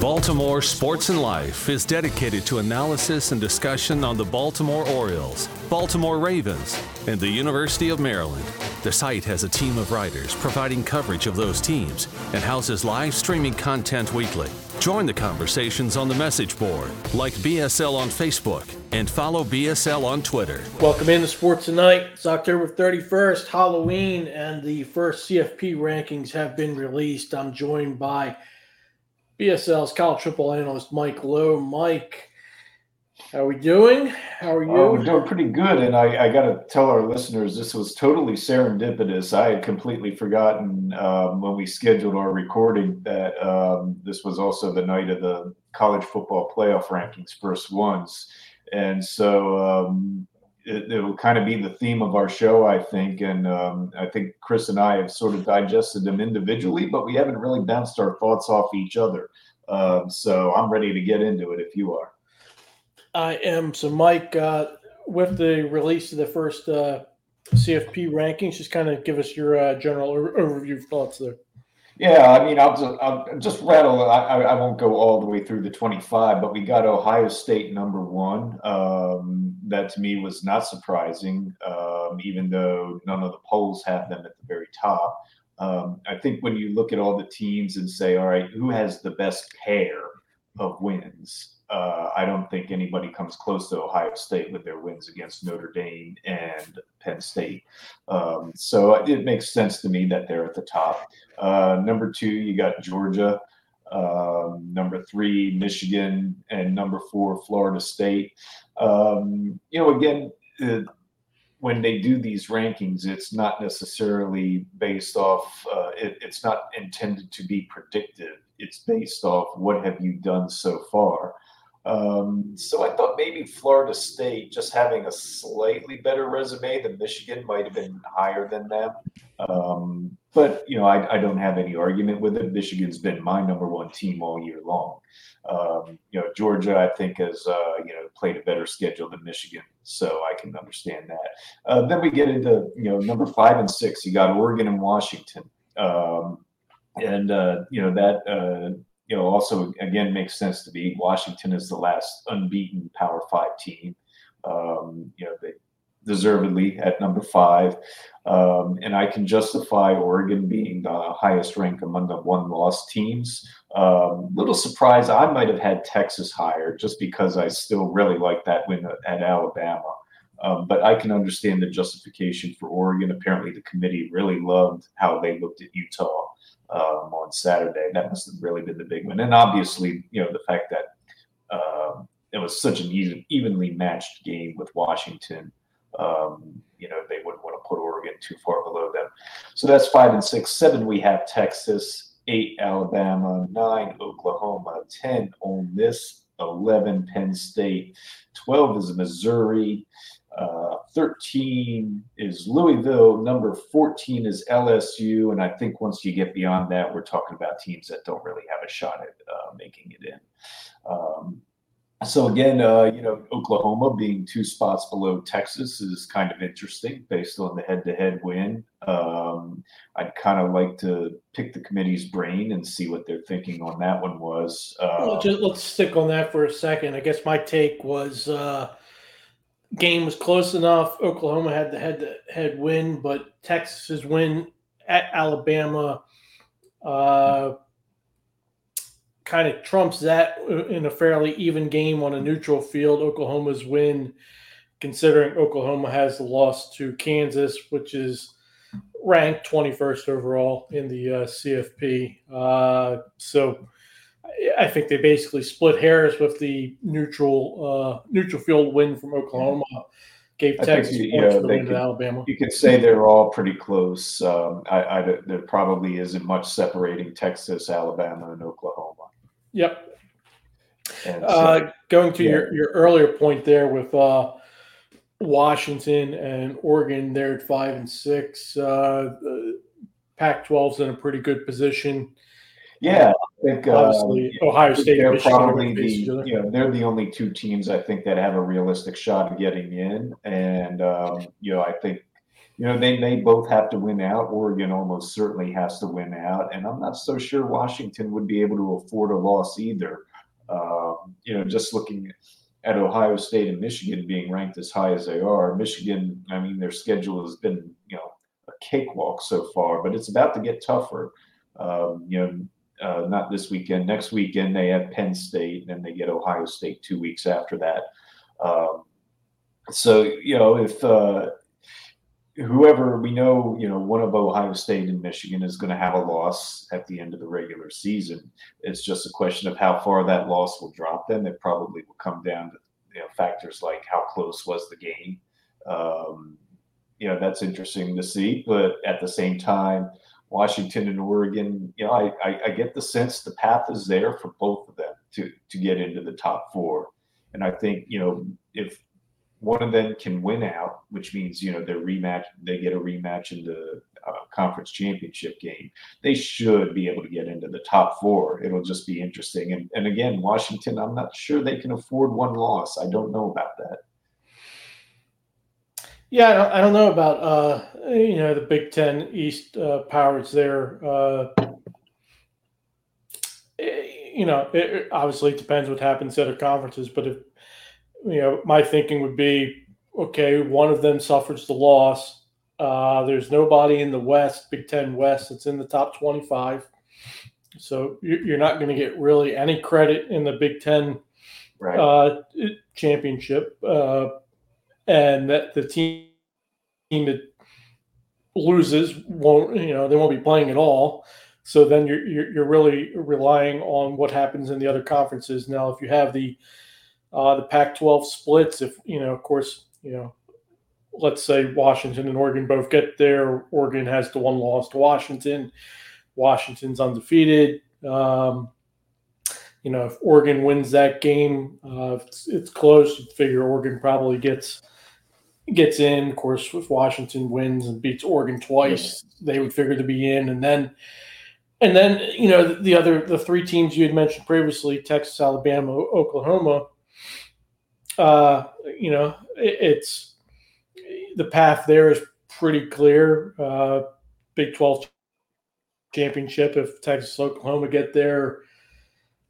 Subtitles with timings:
[0.00, 6.18] Baltimore Sports and Life is dedicated to analysis and discussion on the Baltimore Orioles, Baltimore
[6.18, 8.44] Ravens, and the University of Maryland.
[8.82, 13.14] The site has a team of writers providing coverage of those teams and houses live
[13.14, 14.50] streaming content weekly.
[14.80, 20.22] Join the conversations on the message board, like BSL on Facebook, and follow BSL on
[20.22, 20.64] Twitter.
[20.80, 22.08] Welcome into Sports Tonight.
[22.14, 27.32] It's October 31st, Halloween, and the first CFP rankings have been released.
[27.32, 28.36] I'm joined by
[29.42, 31.58] BSL's college football analyst Mike Lowe.
[31.58, 32.30] Mike,
[33.32, 34.06] how are we doing?
[34.38, 34.70] How are you?
[34.70, 35.78] Oh, we're doing pretty good.
[35.78, 39.36] And I, I got to tell our listeners this was totally serendipitous.
[39.36, 44.72] I had completely forgotten um, when we scheduled our recording that um, this was also
[44.72, 48.28] the night of the college football playoff rankings, first ones.
[48.72, 50.28] And so um,
[50.74, 53.20] it, will kind of be the theme of our show, I think.
[53.20, 57.14] And um, I think Chris and I have sort of digested them individually, but we
[57.14, 59.30] haven't really bounced our thoughts off each other.
[59.68, 62.12] Um, so I'm ready to get into it if you are.
[63.14, 63.74] I am.
[63.74, 64.68] So, Mike, uh,
[65.06, 67.04] with the release of the first uh,
[67.50, 71.36] CFP rankings, just kind of give us your uh, general overview thoughts there.
[72.02, 74.10] Yeah, I mean, I'll just, I'll just rattle.
[74.10, 77.72] I, I won't go all the way through the 25, but we got Ohio State
[77.72, 78.58] number one.
[78.64, 84.08] Um, that to me was not surprising, um, even though none of the polls have
[84.08, 85.16] them at the very top.
[85.60, 88.68] Um, I think when you look at all the teams and say, all right, who
[88.70, 90.00] has the best pair
[90.58, 91.58] of wins?
[91.72, 95.72] Uh, I don't think anybody comes close to Ohio State with their wins against Notre
[95.72, 97.62] Dame and Penn State.
[98.08, 101.10] Um, so it makes sense to me that they're at the top.
[101.38, 103.40] Uh, number two, you got Georgia.
[103.90, 108.32] Um, number three, Michigan, and number four, Florida State.
[108.78, 110.30] Um, you know, again,
[110.62, 110.80] uh,
[111.60, 115.64] when they do these rankings, it's not necessarily based off.
[115.72, 118.38] Uh, it, it's not intended to be predictive.
[118.58, 121.34] It's based off what have you done so far.
[121.84, 127.44] Um, so I thought maybe Florida State, just having a slightly better resume than Michigan,
[127.44, 128.90] might have been higher than them.
[129.40, 132.52] Um, but you know, I, I, don't have any argument with it.
[132.52, 135.00] Michigan's been my number one team all year long.
[135.48, 139.24] Um, you know, Georgia, I think, has uh, you know played a better schedule than
[139.24, 141.30] Michigan, so I can understand that.
[141.66, 144.04] Uh, then we get into you know number five and six.
[144.04, 145.42] You got Oregon and Washington,
[145.76, 146.44] um,
[147.02, 148.78] and uh, you know that uh,
[149.08, 150.96] you know, also again makes sense to me.
[150.98, 153.94] Washington is the last unbeaten Power Five team.
[154.44, 155.52] Um, you know, they
[156.04, 157.76] deservedly at number five,
[158.26, 163.48] um, and I can justify Oregon being the highest rank among the one-loss teams.
[163.76, 168.44] Um, little surprise, I might have had Texas higher just because I still really like
[168.44, 169.94] that win at Alabama.
[170.42, 173.12] Um, but I can understand the justification for Oregon.
[173.12, 176.31] Apparently, the committee really loved how they looked at Utah
[176.72, 177.90] um, on Saturday.
[177.92, 179.20] That must have really been the big one.
[179.20, 184.24] And obviously, you know, the fact that um, it was such an even, evenly matched
[184.24, 185.52] game with Washington.
[185.98, 189.08] Um, you know, they wouldn't want to put Oregon too far below them.
[189.54, 190.50] So that's five and six.
[190.50, 192.08] Seven, we have Texas.
[192.28, 193.46] Eight, Alabama.
[193.50, 194.80] Nine, Oklahoma.
[194.88, 196.20] Ten, Ole Miss.
[196.40, 197.96] Eleven, Penn State.
[198.34, 199.86] Twelve is Missouri.
[200.36, 203.22] Uh, 13 is Louisville.
[203.22, 205.32] Number 14 is LSU.
[205.32, 208.42] And I think once you get beyond that, we're talking about teams that don't really
[208.50, 210.20] have a shot at uh, making it in.
[210.90, 211.42] Um,
[212.04, 217.04] so again, uh, you know, Oklahoma being two spots below Texas is kind of interesting
[217.08, 218.64] based on the head-to-head win.
[218.86, 219.62] Um,
[219.94, 223.78] I'd kind of like to pick the committee's brain and see what their thinking on
[223.80, 224.76] that one was.
[224.80, 226.94] well, just, let's stick on that for a second.
[226.94, 228.74] I guess my take was uh,
[229.76, 231.00] game was close enough.
[231.00, 234.48] Oklahoma had the head to head win, but Texas's win
[234.88, 236.02] at Alabama
[236.84, 237.54] uh,
[239.24, 240.38] kind of trumps that
[240.68, 243.00] in a fairly even game on a neutral field.
[243.00, 244.12] Oklahoma's win,
[244.80, 248.34] considering Oklahoma has the loss to Kansas, which is
[249.04, 252.18] ranked 21st overall in the uh, CFP.
[252.32, 253.68] Uh, so
[254.58, 259.64] I think they basically split hairs with the neutral uh, neutral field win from Oklahoma.
[260.38, 262.24] Gave Texas think, points for the win could, Alabama.
[262.26, 264.20] You could say they're all pretty close.
[264.22, 269.10] Um, I, I, there probably isn't much separating Texas, Alabama, and Oklahoma.
[269.52, 269.98] Yep.
[271.06, 272.30] And uh, so, uh, going to yeah.
[272.30, 274.32] your, your earlier point there with uh,
[275.20, 278.56] Washington and Oregon, they're at five and six.
[278.56, 279.14] Uh,
[280.16, 282.10] Pac-12's in a pretty good position.
[282.82, 284.98] Yeah, I think obviously um, Ohio State.
[284.98, 285.88] They're probably the
[286.26, 289.38] you know they're the only two teams I think that have a realistic shot of
[289.38, 292.02] getting in, and um, you know I think
[292.58, 294.30] you know, they may both have to win out.
[294.30, 298.42] Oregon almost certainly has to win out, and I'm not so sure Washington would be
[298.42, 300.04] able to afford a loss either.
[300.48, 302.12] Um, you know, just looking
[302.64, 306.58] at Ohio State and Michigan being ranked as high as they are, Michigan, I mean,
[306.58, 308.12] their schedule has been, you know,
[308.48, 311.12] a cakewalk so far, but it's about to get tougher.
[311.56, 312.40] Um, you know,
[312.82, 313.86] uh, not this weekend.
[313.86, 317.56] Next weekend they have Penn State, and then they get Ohio State two weeks after
[317.58, 317.82] that.
[318.44, 318.84] Um,
[319.70, 321.30] so you know, if uh,
[322.36, 325.94] whoever we know, you know, one of Ohio State and Michigan is going to have
[325.94, 328.30] a loss at the end of the regular season.
[328.62, 331.26] It's just a question of how far that loss will drop them.
[331.26, 332.56] It probably will come down to
[332.94, 335.20] you know factors like how close was the game.
[335.66, 336.36] Um,
[336.98, 339.90] you know, that's interesting to see, but at the same time,
[340.32, 344.14] Washington and Oregon, you know, I, I, I get the sense the path is there
[344.14, 346.88] for both of them to to get into the top four.
[347.34, 348.78] And I think, you know, if
[349.40, 352.80] one of them can win out, which means you know their rematch, they get a
[352.80, 355.70] rematch in the uh, conference championship game.
[356.02, 358.42] They should be able to get into the top four.
[358.42, 359.52] It'll just be interesting.
[359.52, 362.78] And and again, Washington, I'm not sure they can afford one loss.
[362.78, 363.78] I don't know about that.
[366.12, 369.84] Yeah, I don't, I don't know about uh, you know the Big Ten East uh,
[369.84, 370.78] powers there.
[370.84, 371.28] Uh,
[373.58, 377.16] eh, you know, it, obviously it depends what happens at other conferences, but if
[378.04, 379.64] you know, my thinking would be,
[379.98, 382.26] okay, one of them suffers the loss.
[382.58, 386.68] Uh, there's nobody in the West, Big Ten West, that's in the top 25.
[387.56, 391.00] So you're not going to get really any credit in the Big Ten
[391.58, 391.78] right.
[391.78, 392.22] uh,
[392.74, 394.08] championship, uh,
[394.86, 396.08] and that the team
[396.90, 397.20] that
[398.34, 401.04] loses won't, you know, they won't be playing at all.
[401.44, 405.48] So then you're you're really relying on what happens in the other conferences.
[405.48, 406.36] Now, if you have the
[407.12, 408.62] uh, the Pac-12 splits.
[408.62, 410.14] If you know, of course, you know,
[410.92, 413.44] let's say Washington and Oregon both get there.
[413.50, 415.52] Oregon has the one loss to Washington.
[416.16, 417.60] Washington's undefeated.
[417.86, 418.48] Um,
[419.62, 422.98] you know, if Oregon wins that game, uh, it's, it's, close.
[422.98, 424.62] You figure Oregon probably gets
[425.54, 426.10] gets in.
[426.10, 430.28] Of course, if Washington wins and beats Oregon twice, they would figure to be in.
[430.28, 430.74] And then,
[431.60, 435.72] and then you know, the other the three teams you had mentioned previously: Texas, Alabama,
[435.72, 436.66] Oklahoma
[437.98, 438.44] uh,
[438.78, 440.14] you know, it, it's
[441.16, 443.34] the path there is pretty clear.
[443.38, 443.82] Uh,
[444.34, 444.90] Big 12
[445.94, 446.56] championship.
[446.56, 448.40] If Texas Oklahoma get there,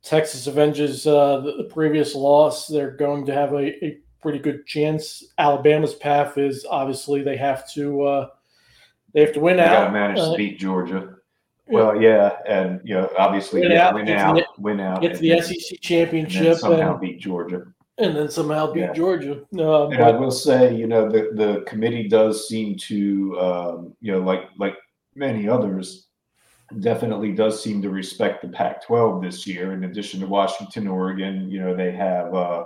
[0.02, 2.66] Texas avenges uh, the, previous loss.
[2.66, 5.24] They're going to have a, a, pretty good chance.
[5.38, 8.28] Alabama's path is obviously they have to uh,
[9.12, 9.72] they have to win they out.
[9.72, 11.16] Got to manage to uh, beat Georgia.
[11.66, 15.14] Well, yeah, and you know, obviously, win yeah, out, win out, the, win out, get
[15.14, 17.66] to the SEC championship, somehow and, beat Georgia
[17.98, 18.92] and then somehow beat yeah.
[18.92, 19.42] Georgia.
[19.56, 23.96] Uh, and but, I will say, you know, the the committee does seem to, um,
[24.00, 24.76] you know, like like
[25.14, 26.08] many others,
[26.80, 29.72] definitely does seem to respect the Pac-12 this year.
[29.72, 32.64] In addition to Washington, Oregon, you know, they have uh,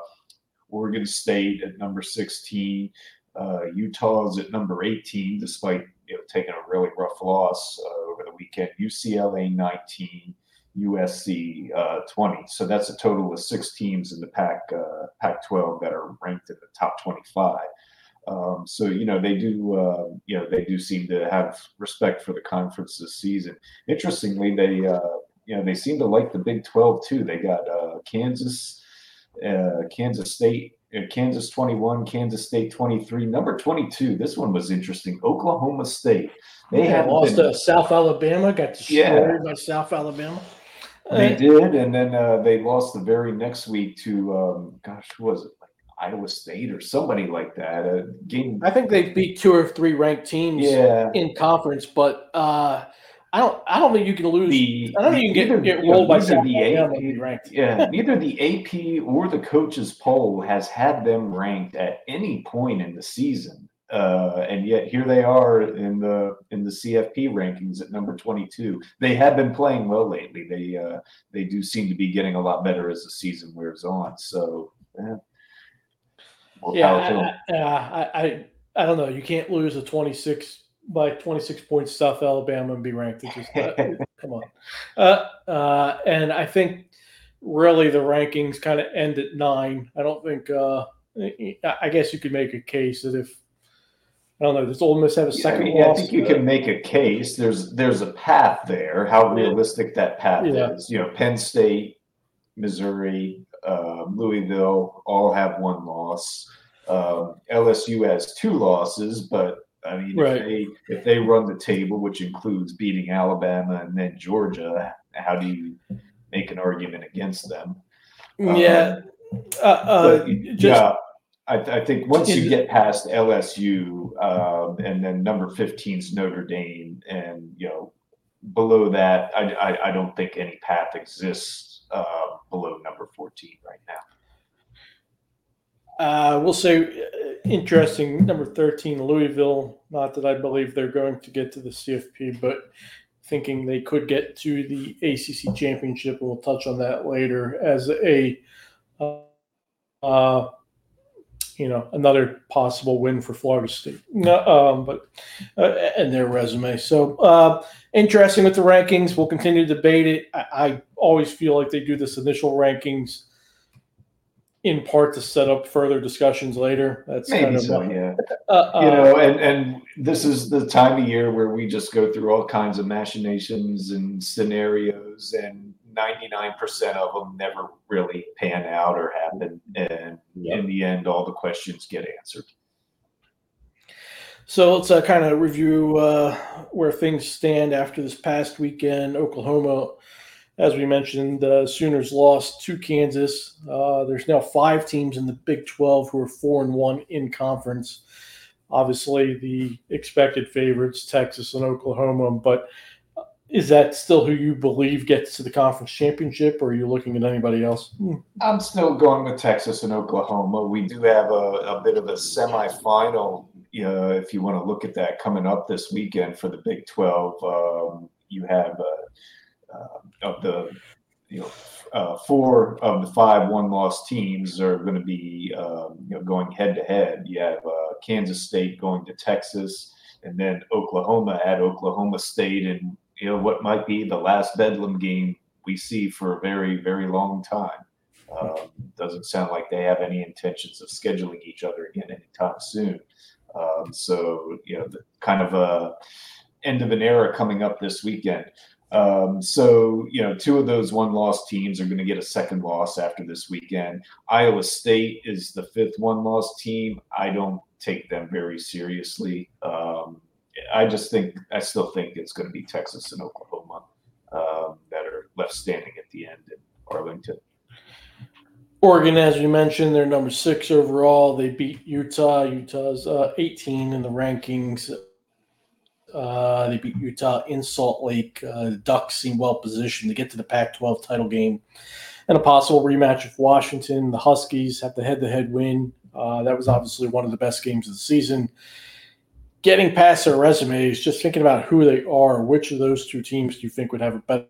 [0.68, 2.90] Oregon State at number 16.
[3.34, 8.22] Uh, Utah's at number 18, despite you know taking a really rough loss uh, over
[8.24, 8.70] the weekend.
[8.80, 10.34] UCLA 19.
[10.78, 12.44] USC uh, 20.
[12.48, 16.50] So that's a total of six teams in the Pac uh, Pac-12 that are ranked
[16.50, 17.56] in the top 25.
[18.28, 22.22] Um, so you know they do uh, you know they do seem to have respect
[22.22, 23.56] for the conference this season.
[23.88, 25.00] Interestingly, they uh,
[25.46, 27.24] you know they seem to like the Big 12 too.
[27.24, 28.82] They got uh, Kansas,
[29.46, 30.72] uh, Kansas State.
[31.10, 34.16] Kansas 21, Kansas State 23, number 22.
[34.16, 35.20] This one was interesting.
[35.22, 36.30] Oklahoma State.
[36.72, 38.52] They yeah, lost been, to South Alabama.
[38.52, 39.38] Got destroyed yeah.
[39.44, 40.40] by South Alabama.
[41.10, 45.08] They uh, did, and then uh, they lost the very next week to um, gosh,
[45.16, 45.52] who was it?
[45.98, 47.86] Iowa State or somebody like that.
[47.86, 48.60] A game.
[48.62, 51.10] I think they've beat two or three ranked teams yeah.
[51.14, 52.84] in conference, but uh,
[53.32, 53.62] I don't.
[53.66, 54.50] I don't think you can lose.
[54.50, 57.50] The, I don't think you can get, get rolled by the AP, ranked.
[57.50, 62.82] Yeah, neither the AP or the coaches poll has had them ranked at any point
[62.82, 67.80] in the season uh, and yet here they are in the in the CFP rankings
[67.80, 68.80] at number 22.
[69.00, 70.48] They have been playing well lately.
[70.48, 71.00] They uh,
[71.32, 74.18] they do seem to be getting a lot better as the season wears on.
[74.18, 75.16] So yeah,
[76.74, 76.92] yeah,
[77.48, 78.46] I, I, I,
[78.76, 79.08] I don't know.
[79.08, 83.24] You can't lose a 26 by 26 points South Alabama and be ranked.
[83.24, 83.74] It's just uh,
[84.20, 84.42] come on.
[84.96, 86.86] Uh, uh, and I think
[87.40, 89.90] really the rankings kind of end at nine.
[89.96, 90.50] I don't think.
[90.50, 90.86] Uh,
[91.80, 93.34] I guess you could make a case that if
[94.40, 94.66] I don't know.
[94.66, 96.80] Does Ole Miss have a second yeah, I, mean, I think you can make a
[96.80, 97.36] case.
[97.36, 99.06] There's there's a path there.
[99.06, 100.72] How realistic that path yeah.
[100.72, 100.90] is.
[100.90, 101.96] You know, Penn State,
[102.56, 106.48] Missouri, uh, Louisville all have one loss.
[106.88, 110.36] Um, LSU has two losses, but I mean, Right.
[110.36, 115.36] if they if they run the table, which includes beating Alabama and then Georgia, how
[115.36, 115.76] do you
[116.32, 117.76] make an argument against them?
[118.38, 119.00] Yeah.
[119.62, 120.92] Uh, uh, But, just yeah,
[121.48, 126.44] I, I think once you get past LSU um, and then number 15 is Notre
[126.44, 127.92] Dame, and you know
[128.54, 133.80] below that, I, I, I don't think any path exists uh, below number 14 right
[133.88, 133.94] now.
[135.98, 139.80] Uh, we'll say uh, interesting number 13 Louisville.
[139.90, 142.70] Not that I believe they're going to get to the CFP, but
[143.24, 146.18] thinking they could get to the ACC championship.
[146.20, 148.38] We'll touch on that later as a,
[149.00, 149.20] uh,
[150.02, 150.50] uh,
[151.58, 154.00] you know, another possible win for Florida State.
[154.12, 155.08] No, um, but
[155.56, 156.76] uh, and their resume.
[156.76, 159.16] So uh, interesting with the rankings.
[159.16, 160.26] We'll continue to debate it.
[160.34, 163.22] I, I always feel like they do this initial rankings
[164.66, 167.04] in part to set up further discussions later.
[167.06, 168.14] That's kind of so, yeah.
[168.48, 171.92] uh, uh, you know, and and this is the time of year where we just
[171.92, 175.65] go through all kinds of machinations and scenarios, and
[175.96, 181.06] ninety nine percent of them never really pan out or happen, and in the end,
[181.06, 182.44] all the questions get answered.
[184.48, 186.36] So let's uh, kind of review uh,
[186.70, 189.16] where things stand after this past weekend.
[189.16, 189.94] Oklahoma,
[190.58, 193.58] as we mentioned, the Sooners lost to Kansas.
[193.68, 197.32] Uh, there's now five teams in the Big 12 who are four and one in
[197.32, 198.02] conference.
[198.70, 202.30] Obviously, the expected favorites, Texas and Oklahoma.
[202.30, 202.68] But
[203.48, 207.16] is that still who you believe gets to the conference championship, or are you looking
[207.16, 207.94] at anybody else?
[207.98, 208.16] Hmm.
[208.40, 210.62] I'm still going with Texas and Oklahoma.
[210.62, 213.46] We do have a, a bit of a semifinal,
[213.84, 216.86] uh, if you want to look at that, coming up this weekend for the Big
[216.86, 217.44] 12.
[217.44, 220.70] Um, you have uh, uh, of the
[221.28, 221.52] you know
[221.92, 226.50] uh, four of the five one-loss teams are going to be um, you know going
[226.50, 227.24] head-to-head.
[227.26, 232.96] You have uh, Kansas State going to Texas, and then Oklahoma at Oklahoma State, and
[233.20, 237.06] you know what might be the last Bedlam game we see for a very very
[237.06, 237.70] long time.
[238.40, 238.56] Um,
[238.96, 242.98] doesn't sound like they have any intentions of scheduling each other again anytime soon.
[243.54, 245.94] Um, so you know, the kind of a
[246.64, 248.46] end of an era coming up this weekend.
[248.92, 252.62] Um, so you know, two of those one-loss teams are going to get a second
[252.62, 254.04] loss after this weekend.
[254.28, 257.00] Iowa State is the fifth one-loss team.
[257.16, 259.50] I don't take them very seriously.
[259.62, 260.20] Um,
[260.76, 263.84] I just think I still think it's going to be Texas and Oklahoma
[264.32, 267.36] um, that are left standing at the end in Arlington.
[268.82, 271.34] Oregon, as we mentioned, they're number six overall.
[271.34, 272.42] They beat Utah.
[272.44, 274.92] Utah's uh, 18 in the rankings.
[276.12, 278.44] Uh, they beat Utah in Salt Lake.
[278.44, 281.62] Uh, Ducks seem well positioned to get to the Pac 12 title game
[282.28, 284.10] and a possible rematch with Washington.
[284.10, 285.92] The Huskies have the head to head win.
[286.14, 288.50] Uh, that was obviously one of the best games of the season.
[289.62, 293.56] Getting past their resumes, just thinking about who they are, which of those two teams
[293.56, 294.46] do you think would have a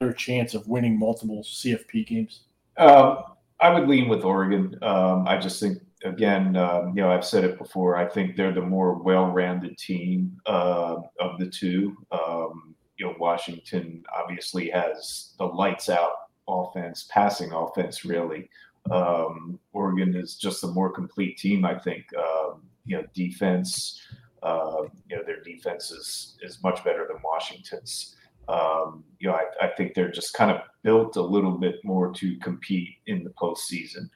[0.00, 2.44] better chance of winning multiple CFP games?
[2.76, 3.18] Um,
[3.60, 4.78] I would lean with Oregon.
[4.82, 7.96] Um, I just think, again, um, you know, I've said it before.
[7.96, 11.96] I think they're the more well-rounded team uh, of the two.
[12.12, 16.12] Um, you know, Washington obviously has the lights-out
[16.48, 18.48] offense, passing offense, really.
[18.90, 21.64] Um, Oregon is just a more complete team.
[21.64, 22.04] I think.
[22.90, 24.02] You know, defense.
[24.42, 28.16] Uh, you know, their defense is is much better than Washington's.
[28.48, 32.10] Um, you know, I, I, think they're just kind of built a little bit more
[32.14, 34.08] to compete in the postseason.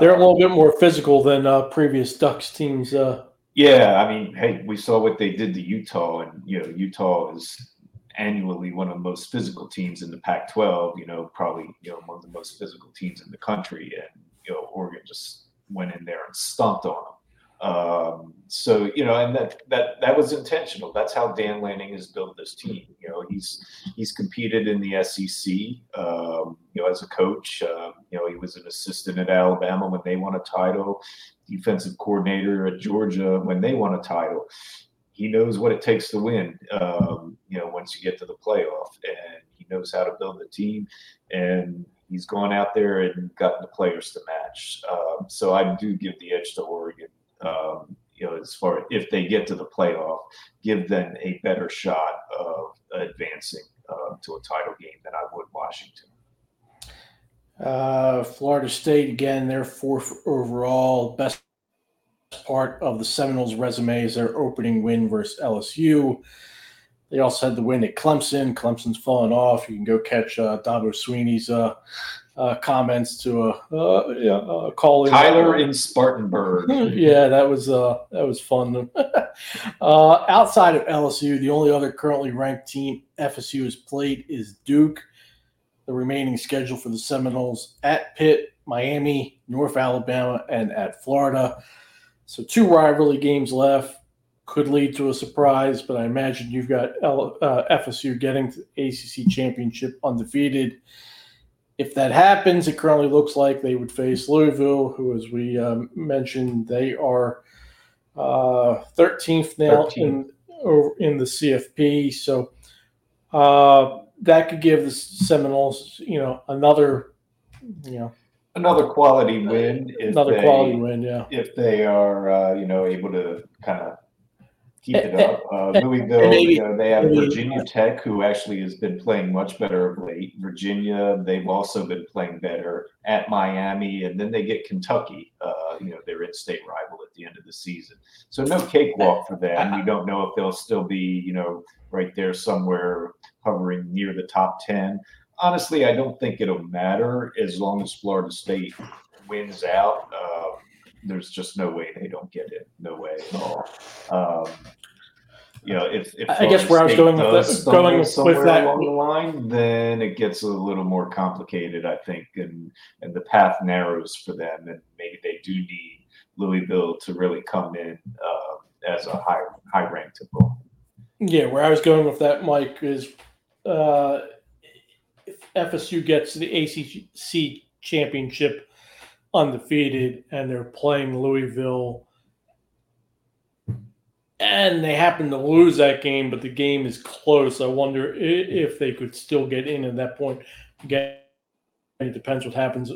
[0.00, 2.92] They're a little bit more physical than uh, previous Ducks teams.
[2.92, 6.68] Uh, yeah, I mean, hey, we saw what they did to Utah, and you know,
[6.76, 7.74] Utah is
[8.16, 10.98] annually one of the most physical teams in the Pac-12.
[10.98, 14.22] You know, probably you know one of the most physical teams in the country, and
[14.46, 17.07] you know, Oregon just went in there and stomped on.
[17.60, 20.92] Um, so you know, and that that that was intentional.
[20.92, 22.86] That's how Dan Lanning has built this team.
[23.00, 23.64] You know, he's
[23.96, 25.52] he's competed in the SEC.
[25.94, 29.88] Um, you know, as a coach, um, you know, he was an assistant at Alabama
[29.88, 31.02] when they won a title,
[31.48, 34.46] defensive coordinator at Georgia when they won a title.
[35.10, 36.56] He knows what it takes to win.
[36.70, 40.40] Um, you know, once you get to the playoff, and he knows how to build
[40.40, 40.86] a team,
[41.32, 44.80] and he's gone out there and gotten the players to match.
[44.90, 47.08] Um, so I do give the edge to Oregon
[47.40, 50.18] um, you know, as far if they get to the playoff,
[50.62, 55.46] give them a better shot of advancing uh, to a title game than I would
[55.54, 56.10] Washington.
[57.60, 61.16] uh, Florida State again, they're fourth overall.
[61.16, 61.40] Best
[62.46, 66.22] part of the Seminoles' resume is their opening win versus LSU.
[67.10, 68.54] They also had the win at Clemson.
[68.54, 69.68] Clemson's fallen off.
[69.68, 71.74] You can go catch uh, Dabo Swinney's uh,
[72.38, 75.10] uh, comments to a, uh, yeah, a colleague.
[75.10, 76.70] Tyler in Spartanburg.
[76.94, 78.88] yeah, that was uh, that was fun.
[79.80, 85.02] uh, outside of LSU, the only other currently ranked team FSU has played is Duke.
[85.86, 91.62] The remaining schedule for the Seminoles at Pitt, Miami, North Alabama, and at Florida.
[92.26, 93.96] So two rivalry games left
[94.46, 98.60] could lead to a surprise, but I imagine you've got L, uh, FSU getting to
[98.76, 100.80] the ACC championship undefeated.
[101.78, 105.88] If that happens, it currently looks like they would face Louisville, who, as we um,
[105.94, 107.44] mentioned, they are
[108.16, 110.06] uh, 13th now 13.
[110.06, 110.30] in
[110.98, 112.12] in the CFP.
[112.12, 112.52] So
[113.32, 117.12] uh, that could give the Seminoles, you know, another,
[117.84, 118.12] you know,
[118.54, 119.94] another quality win.
[120.00, 121.26] another they, quality win, yeah.
[121.30, 123.98] If they are, uh, you know, able to kind of
[124.88, 125.44] keep it up.
[125.58, 129.32] Uh, Louisville, maybe, you know, they have maybe, Virginia Tech, who actually has been playing
[129.32, 130.34] much better of late.
[130.38, 135.32] Virginia, they've also been playing better at Miami, and then they get Kentucky.
[135.40, 137.96] Uh, you know, their in-state rival at the end of the season.
[138.30, 139.74] So no cakewalk for them.
[139.74, 144.24] We don't know if they'll still be, you know, right there somewhere hovering near the
[144.24, 145.00] top ten.
[145.38, 148.74] Honestly, I don't think it'll matter as long as Florida State
[149.28, 150.12] wins out.
[150.12, 150.57] Uh,
[151.04, 152.68] there's just no way they don't get it.
[152.78, 153.68] No way at all.
[154.10, 154.52] Um,
[155.64, 158.64] you know, if, if I guess where I was going with this, going with that
[158.64, 162.70] along the line, then it gets a little more complicated, I think, and
[163.02, 167.74] and the path narrows for them, and maybe they do need Louisville to really come
[167.74, 170.58] in uh, as a high high ranked opponent.
[171.20, 173.08] Yeah, where I was going with that, Mike, is
[173.66, 174.20] uh,
[175.26, 178.67] if FSU gets the ACC championship
[179.38, 182.08] undefeated and they're playing Louisville
[184.40, 187.60] and they happen to lose that game, but the game is close.
[187.60, 190.42] I wonder if they could still get in at that point.
[190.84, 191.16] Again,
[191.98, 192.92] it depends what happens,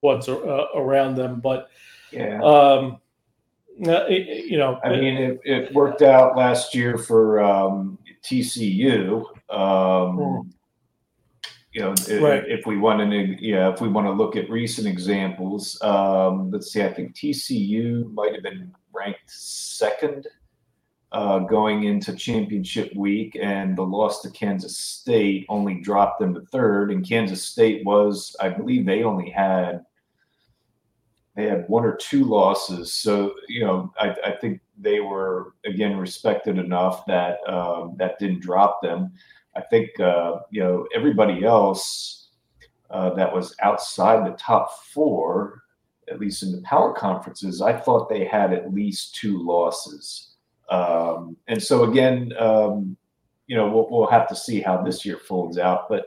[0.00, 1.40] what's uh, around them.
[1.40, 1.70] But
[2.12, 3.00] yeah, um,
[3.76, 9.24] you know, I mean, it, it worked out last year for um, TCU.
[9.50, 10.50] Um, hmm.
[11.74, 12.44] You know, right.
[12.46, 16.72] if, we want to, yeah, if we want to look at recent examples, um, let's
[16.72, 16.84] see.
[16.84, 20.28] I think TCU might have been ranked second
[21.10, 26.42] uh, going into championship week, and the loss to Kansas State only dropped them to
[26.42, 26.92] third.
[26.92, 29.84] And Kansas State was, I believe, they only had
[31.34, 32.92] they had one or two losses.
[32.92, 38.40] So you know, I, I think they were again respected enough that um, that didn't
[38.40, 39.12] drop them.
[39.56, 42.28] I think uh, you know everybody else
[42.90, 45.62] uh, that was outside the top four,
[46.08, 50.34] at least in the power conferences, I thought they had at least two losses.
[50.70, 52.96] Um, and so again, um,
[53.46, 55.88] you know, we'll, we'll have to see how this year folds out.
[55.88, 56.06] But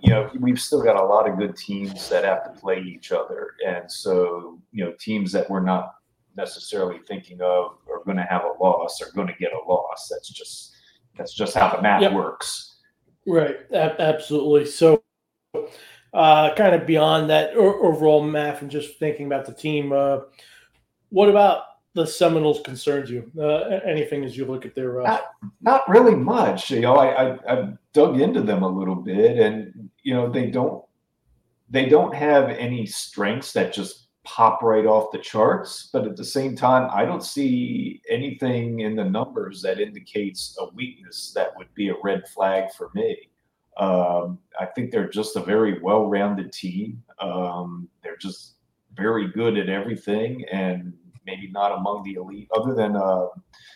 [0.00, 3.12] you know, we've still got a lot of good teams that have to play each
[3.12, 5.94] other, and so you know, teams that we're not
[6.36, 10.08] necessarily thinking of are going to have a loss are going to get a loss.
[10.10, 10.72] That's just
[11.16, 12.14] that's just how the math yep.
[12.14, 12.71] works.
[13.26, 13.56] Right.
[13.72, 14.66] absolutely.
[14.66, 15.02] So,
[16.12, 20.20] uh, kind of beyond that overall math and just thinking about the team, uh,
[21.10, 23.30] what about the Seminoles concerns you?
[23.38, 25.24] Uh, anything as you look at their not,
[25.60, 26.70] not really much.
[26.70, 30.50] You know, I, I I dug into them a little bit, and you know they
[30.50, 30.84] don't
[31.70, 35.90] they don't have any strengths that just pop right off the charts.
[35.92, 40.66] But at the same time, I don't see anything in the numbers that indicates a
[40.74, 43.28] weakness that would be a red flag for me.
[43.78, 47.02] Um, I think they're just a very well-rounded team.
[47.20, 48.56] Um, they're just
[48.94, 50.92] very good at everything, and
[51.24, 53.26] maybe not among the elite, other than uh,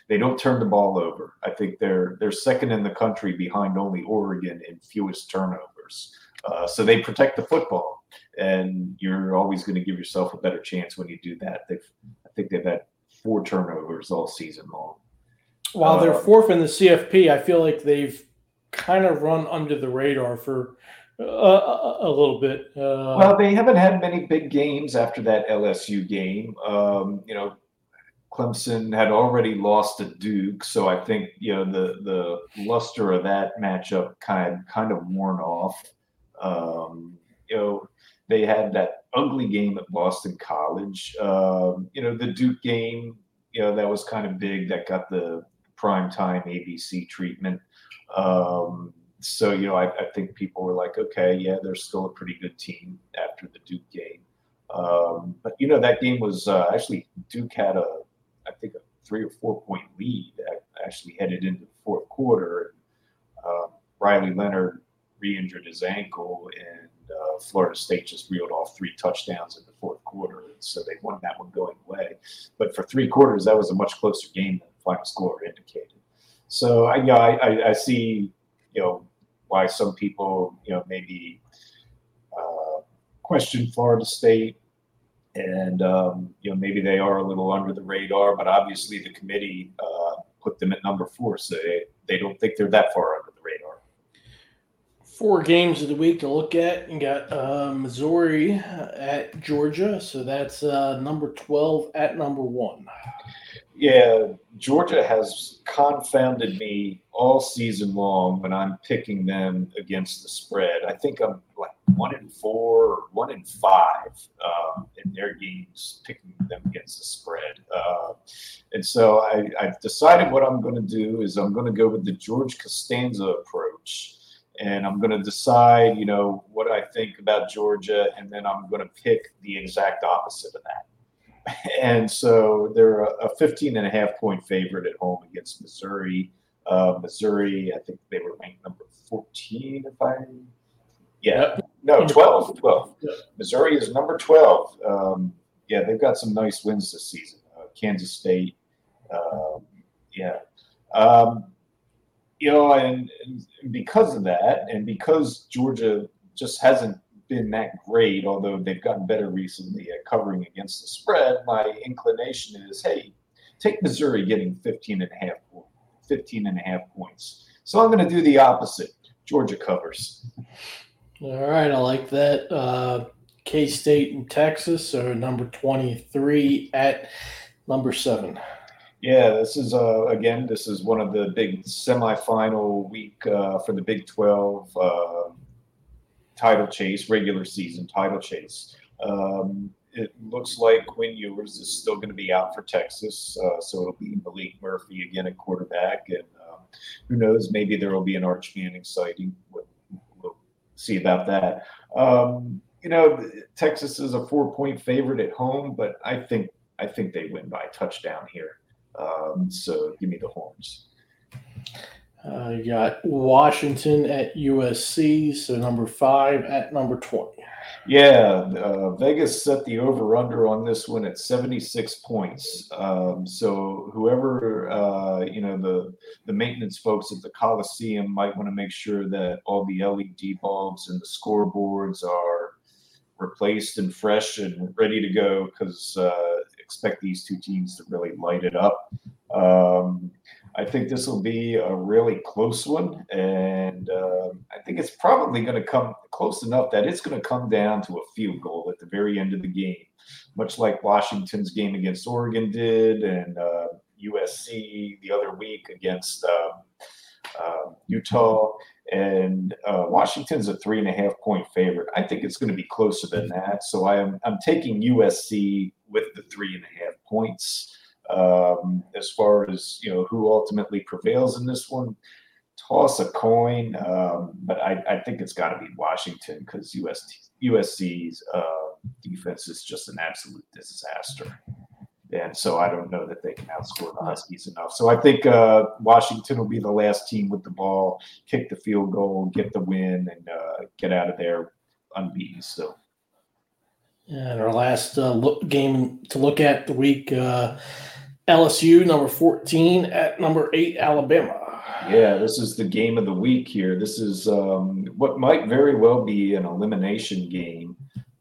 [0.08, 1.34] they don't turn the ball over.
[1.42, 6.14] I think they're they're second in the country behind only Oregon in fewest turnovers.
[6.44, 7.95] Uh, so they protect the football,
[8.38, 11.62] and you're always going to give yourself a better chance when you do that.
[11.68, 11.86] They've,
[12.24, 12.82] I think they've had
[13.22, 14.94] four turnovers all season long.
[15.72, 18.22] While they're uh, fourth in the CFP, I feel like they've
[18.70, 20.76] kind of run under the radar for
[21.18, 22.66] uh, a, little bit.
[22.76, 26.54] Uh, well, they haven't had many big games after that LSU game.
[26.58, 27.56] Um, you know,
[28.32, 33.22] Clemson had already lost to Duke, so I think you know the the luster of
[33.22, 35.82] that matchup kind of kind of worn off.
[36.40, 37.16] Um,
[37.48, 37.88] you know,
[38.28, 41.16] they had that ugly game at Boston College.
[41.20, 43.16] Um, you know, the Duke game.
[43.52, 44.68] You know, that was kind of big.
[44.68, 45.42] That got the
[45.76, 47.60] prime time ABC treatment.
[48.14, 52.10] Um, so you know, I, I, think people were like, okay, yeah, they're still a
[52.10, 54.20] pretty good team after the Duke game.
[54.72, 57.86] Um, but you know, that game was uh, actually Duke had a,
[58.46, 60.34] I think, a three or four point lead.
[60.84, 62.74] Actually, headed into the fourth quarter.
[63.42, 63.66] And, uh,
[63.98, 64.82] Riley Leonard
[65.18, 70.02] re-injured his ankle, and uh, Florida State just reeled off three touchdowns in the fourth
[70.04, 72.16] quarter, so they won that one going away.
[72.58, 75.92] But for three quarters, that was a much closer game than the final score indicated.
[76.48, 78.32] So I, yeah, I, I, see,
[78.74, 79.06] you know,
[79.48, 81.40] why some people, you know, maybe
[82.36, 82.82] uh,
[83.22, 84.56] question Florida State,
[85.34, 89.12] and um, you know maybe they are a little under the radar, but obviously the
[89.12, 93.25] committee uh, put them at number four, so they, they don't think they're that far.
[95.16, 96.90] Four games of the week to look at.
[96.90, 102.84] You got uh, Missouri at Georgia, so that's uh, number twelve at number one.
[103.74, 110.82] Yeah, Georgia has confounded me all season long when I'm picking them against the spread.
[110.86, 114.12] I think I'm like one in four, or one in five
[114.44, 117.60] um, in their games, picking them against the spread.
[117.74, 118.12] Uh,
[118.74, 121.88] and so I, I've decided what I'm going to do is I'm going to go
[121.88, 124.15] with the George Costanza approach.
[124.60, 128.68] And I'm going to decide, you know, what I think about Georgia, and then I'm
[128.70, 130.86] going to pick the exact opposite of that
[131.80, 136.30] and so they're a 15 and a half point favorite at home against Missouri.
[136.66, 140.16] Uh, Missouri, I think they were ranked number 14, if I,
[141.22, 142.96] yeah, no, 12, 12.
[143.38, 144.78] Missouri is number 12.
[144.86, 145.32] Um,
[145.68, 147.38] yeah, they've got some nice wins this season.
[147.56, 148.56] Uh, Kansas State,
[149.12, 149.62] um,
[150.12, 150.38] yeah.
[150.94, 151.44] Um,
[152.38, 158.24] you know, and, and because of that, and because Georgia just hasn't been that great,
[158.26, 161.38] although they've gotten better recently at covering against the spread.
[161.46, 163.12] My inclination is, hey,
[163.58, 165.36] take Missouri getting 15 and a half,
[166.08, 167.46] 15 and a half points.
[167.64, 168.90] So I'm going to do the opposite.
[169.24, 170.24] Georgia covers.
[171.20, 172.52] All right, I like that.
[172.52, 173.06] Uh,
[173.44, 177.10] K State and Texas are number 23 at
[177.66, 178.38] number seven.
[179.06, 180.48] Yeah, this is uh, again.
[180.48, 184.76] This is one of the big semifinal week uh, for the Big Twelve.
[184.76, 185.30] Uh,
[186.34, 188.74] title chase, regular season title chase.
[189.00, 193.60] Um, it looks like Quinn Ewers is still going to be out for Texas, uh,
[193.60, 196.58] so it'll be Maalik Murphy again at quarterback, and um,
[197.08, 199.36] who knows, maybe there will be an Arch Manning sighting.
[199.52, 199.68] We'll,
[200.20, 200.36] we'll
[200.74, 201.62] see about that.
[201.96, 206.48] Um, you know, Texas is a four-point favorite at home, but I think
[206.80, 208.58] I think they win by a touchdown here.
[208.98, 210.86] Um, so give me the horns.
[212.24, 217.44] Uh, you got Washington at USC, so number five at number 20.
[217.86, 222.68] Yeah, uh, Vegas set the over under on this one at 76 points.
[222.72, 225.94] Um, so whoever, uh, you know, the,
[226.26, 230.40] the maintenance folks at the Coliseum might want to make sure that all the LED
[230.40, 232.54] bulbs and the scoreboards are
[233.18, 236.35] replaced and fresh and ready to go because uh,
[236.66, 238.88] expect these two teams to really light it up.
[239.32, 240.10] Um,
[240.56, 245.42] I think this will be a really close one, and um, I think it's probably
[245.42, 248.68] going to come close enough that it's going to come down to a field goal
[248.72, 249.84] at the very end of the game,
[250.34, 253.66] much like Washington's game against Oregon did, and uh,
[254.04, 258.52] USC the other week against uh, Utah.
[258.92, 261.88] And uh, Washington's a three and a half point favorite.
[261.96, 263.64] I think it's going to be closer than that.
[263.64, 267.76] So I am I'm taking USC with the three and a half points.
[268.08, 271.96] Um, as far as you know, who ultimately prevails in this one,
[272.56, 273.74] toss a coin.
[273.76, 276.72] Um, but I, I, think it's got to be Washington because
[277.42, 278.42] USC's uh,
[279.02, 281.40] defense is just an absolute disaster.
[282.12, 284.72] And so I don't know that they can outscore the Huskies enough.
[284.72, 288.56] So I think uh, Washington will be the last team with the ball, kick the
[288.56, 291.52] field goal, get the win, and uh, get out of there
[291.96, 292.78] unbeaten still.
[294.08, 297.58] And our last uh, look, game to look at the week uh,
[298.28, 301.62] LSU number 14 at number eight, Alabama.
[301.88, 303.78] Yeah, this is the game of the week here.
[303.78, 307.76] This is um, what might very well be an elimination game.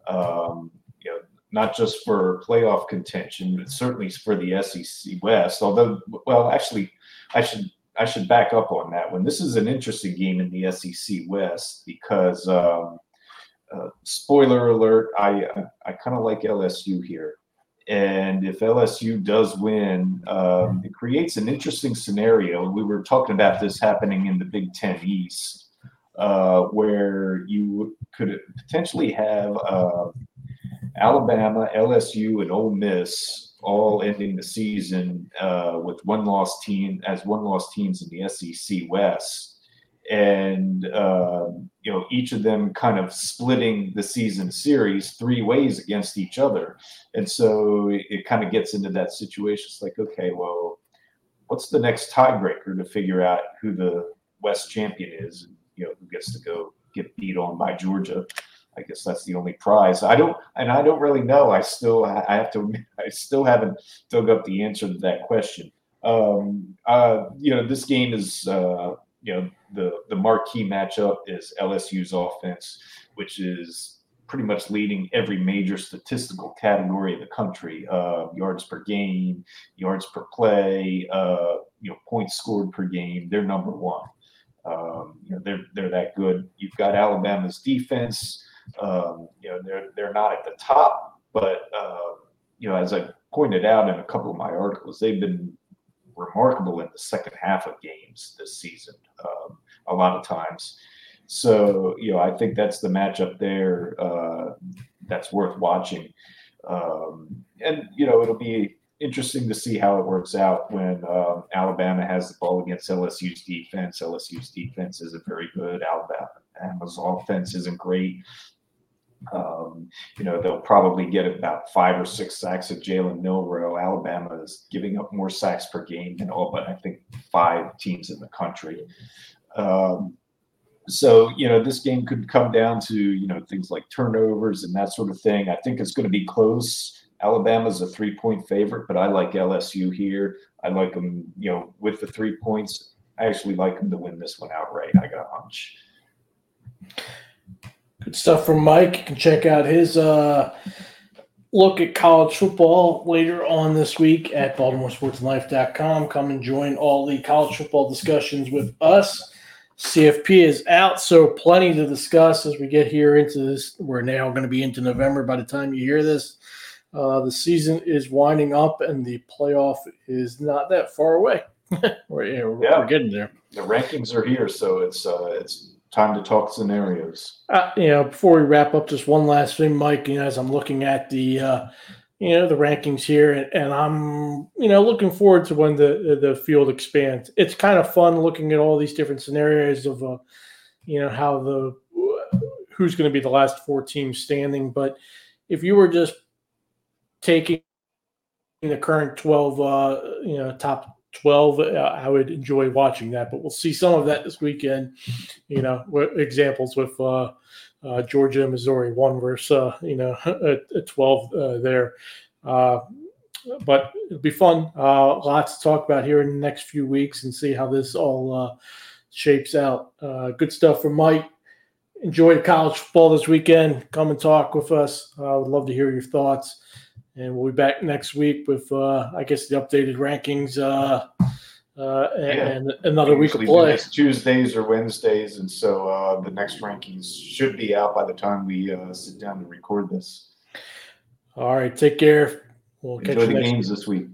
[0.07, 0.71] Um,
[1.03, 1.19] you know,
[1.51, 5.61] not just for playoff contention, but certainly for the SEC West.
[5.61, 6.91] Although, well, actually,
[7.33, 7.65] I should
[7.97, 9.23] I should back up on that one.
[9.23, 12.97] This is an interesting game in the SEC West because, um,
[13.73, 15.45] uh, spoiler alert, I
[15.85, 17.35] I, kind of like LSU here.
[17.87, 22.69] And if LSU does win, um, it creates an interesting scenario.
[22.69, 25.67] We were talking about this happening in the Big Ten East,
[26.17, 30.07] uh, where you could potentially have uh,
[30.97, 37.25] Alabama, LSU, and Ole Miss all ending the season uh, with one lost team as
[37.25, 39.54] one lost teams in the SEC West
[40.11, 41.47] and uh,
[41.81, 46.37] you know each of them kind of splitting the season series three ways against each
[46.37, 46.77] other
[47.13, 50.79] and so it, it kind of gets into that situation it's like okay well
[51.47, 55.91] what's the next tiebreaker to figure out who the west champion is and you know
[55.99, 58.25] who gets to go get beat on by georgia
[58.77, 60.03] I guess that's the only prize.
[60.03, 61.49] I don't, and I don't really know.
[61.49, 65.71] I still, I have to, I still haven't dug up the answer to that question.
[66.03, 71.51] Um, uh, you know, this game is, uh, you know, the the marquee matchup is
[71.59, 72.79] LSU's offense,
[73.15, 78.83] which is pretty much leading every major statistical category of the country: uh, yards per
[78.83, 79.43] game,
[79.77, 83.27] yards per play, uh, you know, points scored per game.
[83.29, 84.07] They're number one.
[84.63, 86.47] Um, you know, they're they're that good.
[86.57, 88.43] You've got Alabama's defense.
[88.79, 92.13] Um, you know, they're they're not at the top, but uh,
[92.59, 95.57] you know, as I pointed out in a couple of my articles, they've been
[96.15, 98.95] remarkable in the second half of games this season.
[99.23, 100.77] Um, a lot of times.
[101.27, 104.53] So, you know, I think that's the matchup there uh,
[105.07, 106.13] that's worth watching.
[106.67, 111.43] Um, and, you know, it'll be interesting to see how it works out when um,
[111.53, 114.01] Alabama has the ball against LSU's defense.
[114.01, 115.83] LSU's defense isn't very good.
[115.83, 118.17] Alabama's offense isn't great.
[119.33, 123.77] Um, you know, they'll probably get about five or six sacks of Jalen Milroe.
[123.77, 126.99] Alabama is giving up more sacks per game than all but I think
[127.31, 128.85] five teams in the country.
[129.55, 130.15] Um,
[130.87, 134.75] so you know this game could come down to you know things like turnovers and
[134.75, 135.49] that sort of thing.
[135.49, 137.01] I think it's going to be close.
[137.21, 140.37] Alabama's a three-point favorite, but I like LSU here.
[140.63, 142.95] I like them, you know, with the three points.
[143.17, 144.91] I actually like them to win this one outright.
[144.95, 145.77] I got a hunch.
[148.05, 148.99] Good stuff from Mike.
[148.99, 150.55] You can check out his uh,
[151.51, 156.07] look at college football later on this week at BaltimoreSportsLife.com.
[156.09, 159.33] Come and join all the college football discussions with us.
[159.79, 163.75] CFP is out, so plenty to discuss as we get here into this.
[163.79, 166.37] We're now going to be into November by the time you hear this.
[166.93, 171.41] Uh, the season is winding up, and the playoff is not that far away.
[171.71, 172.79] we're, we're, yeah.
[172.79, 173.31] we're, getting there.
[173.51, 177.43] The rankings are here, so it's uh, it's time to talk scenarios.
[177.49, 180.07] Uh, you know, before we wrap up, just one last thing, Mike.
[180.07, 181.65] You know, as I'm looking at the uh,
[182.19, 186.17] you know the rankings here and, and, i'm you know looking forward to when the
[186.21, 190.17] the field expands it's kind of fun looking at all these different scenarios of uh,
[190.85, 191.75] you know how the
[192.71, 194.97] who's going to be the last four teams standing but
[195.49, 196.15] if you were just
[197.21, 197.61] taking
[198.61, 203.41] the current 12 uh you know top 12 uh, i would enjoy watching that but
[203.41, 204.93] we'll see some of that this weekend
[205.47, 205.83] you know
[206.17, 207.31] examples with uh
[207.85, 211.93] uh, Georgia and Missouri, one versus uh, you know a, a twelve uh, there.
[212.43, 212.79] Uh,
[213.63, 214.71] but it'll be fun.
[214.75, 218.59] Lots to talk about here in the next few weeks and see how this all
[219.11, 219.95] shapes out.
[220.37, 221.29] good stuff from Mike.
[222.01, 223.89] Enjoy college football this weekend.
[223.91, 225.13] Come and talk with us.
[225.19, 226.59] I would love to hear your thoughts.
[227.15, 230.57] And we'll be back next week with, I guess, the updated rankings
[231.77, 232.89] uh, and, yeah.
[232.89, 233.77] another week of play.
[233.77, 238.45] Tuesdays or Wednesdays, and so uh, the next rankings should be out by the time
[238.45, 240.29] we uh, sit down to record this.
[241.35, 242.53] All right, take care.
[242.81, 243.77] We'll Enjoy the games week.
[243.77, 244.07] this week.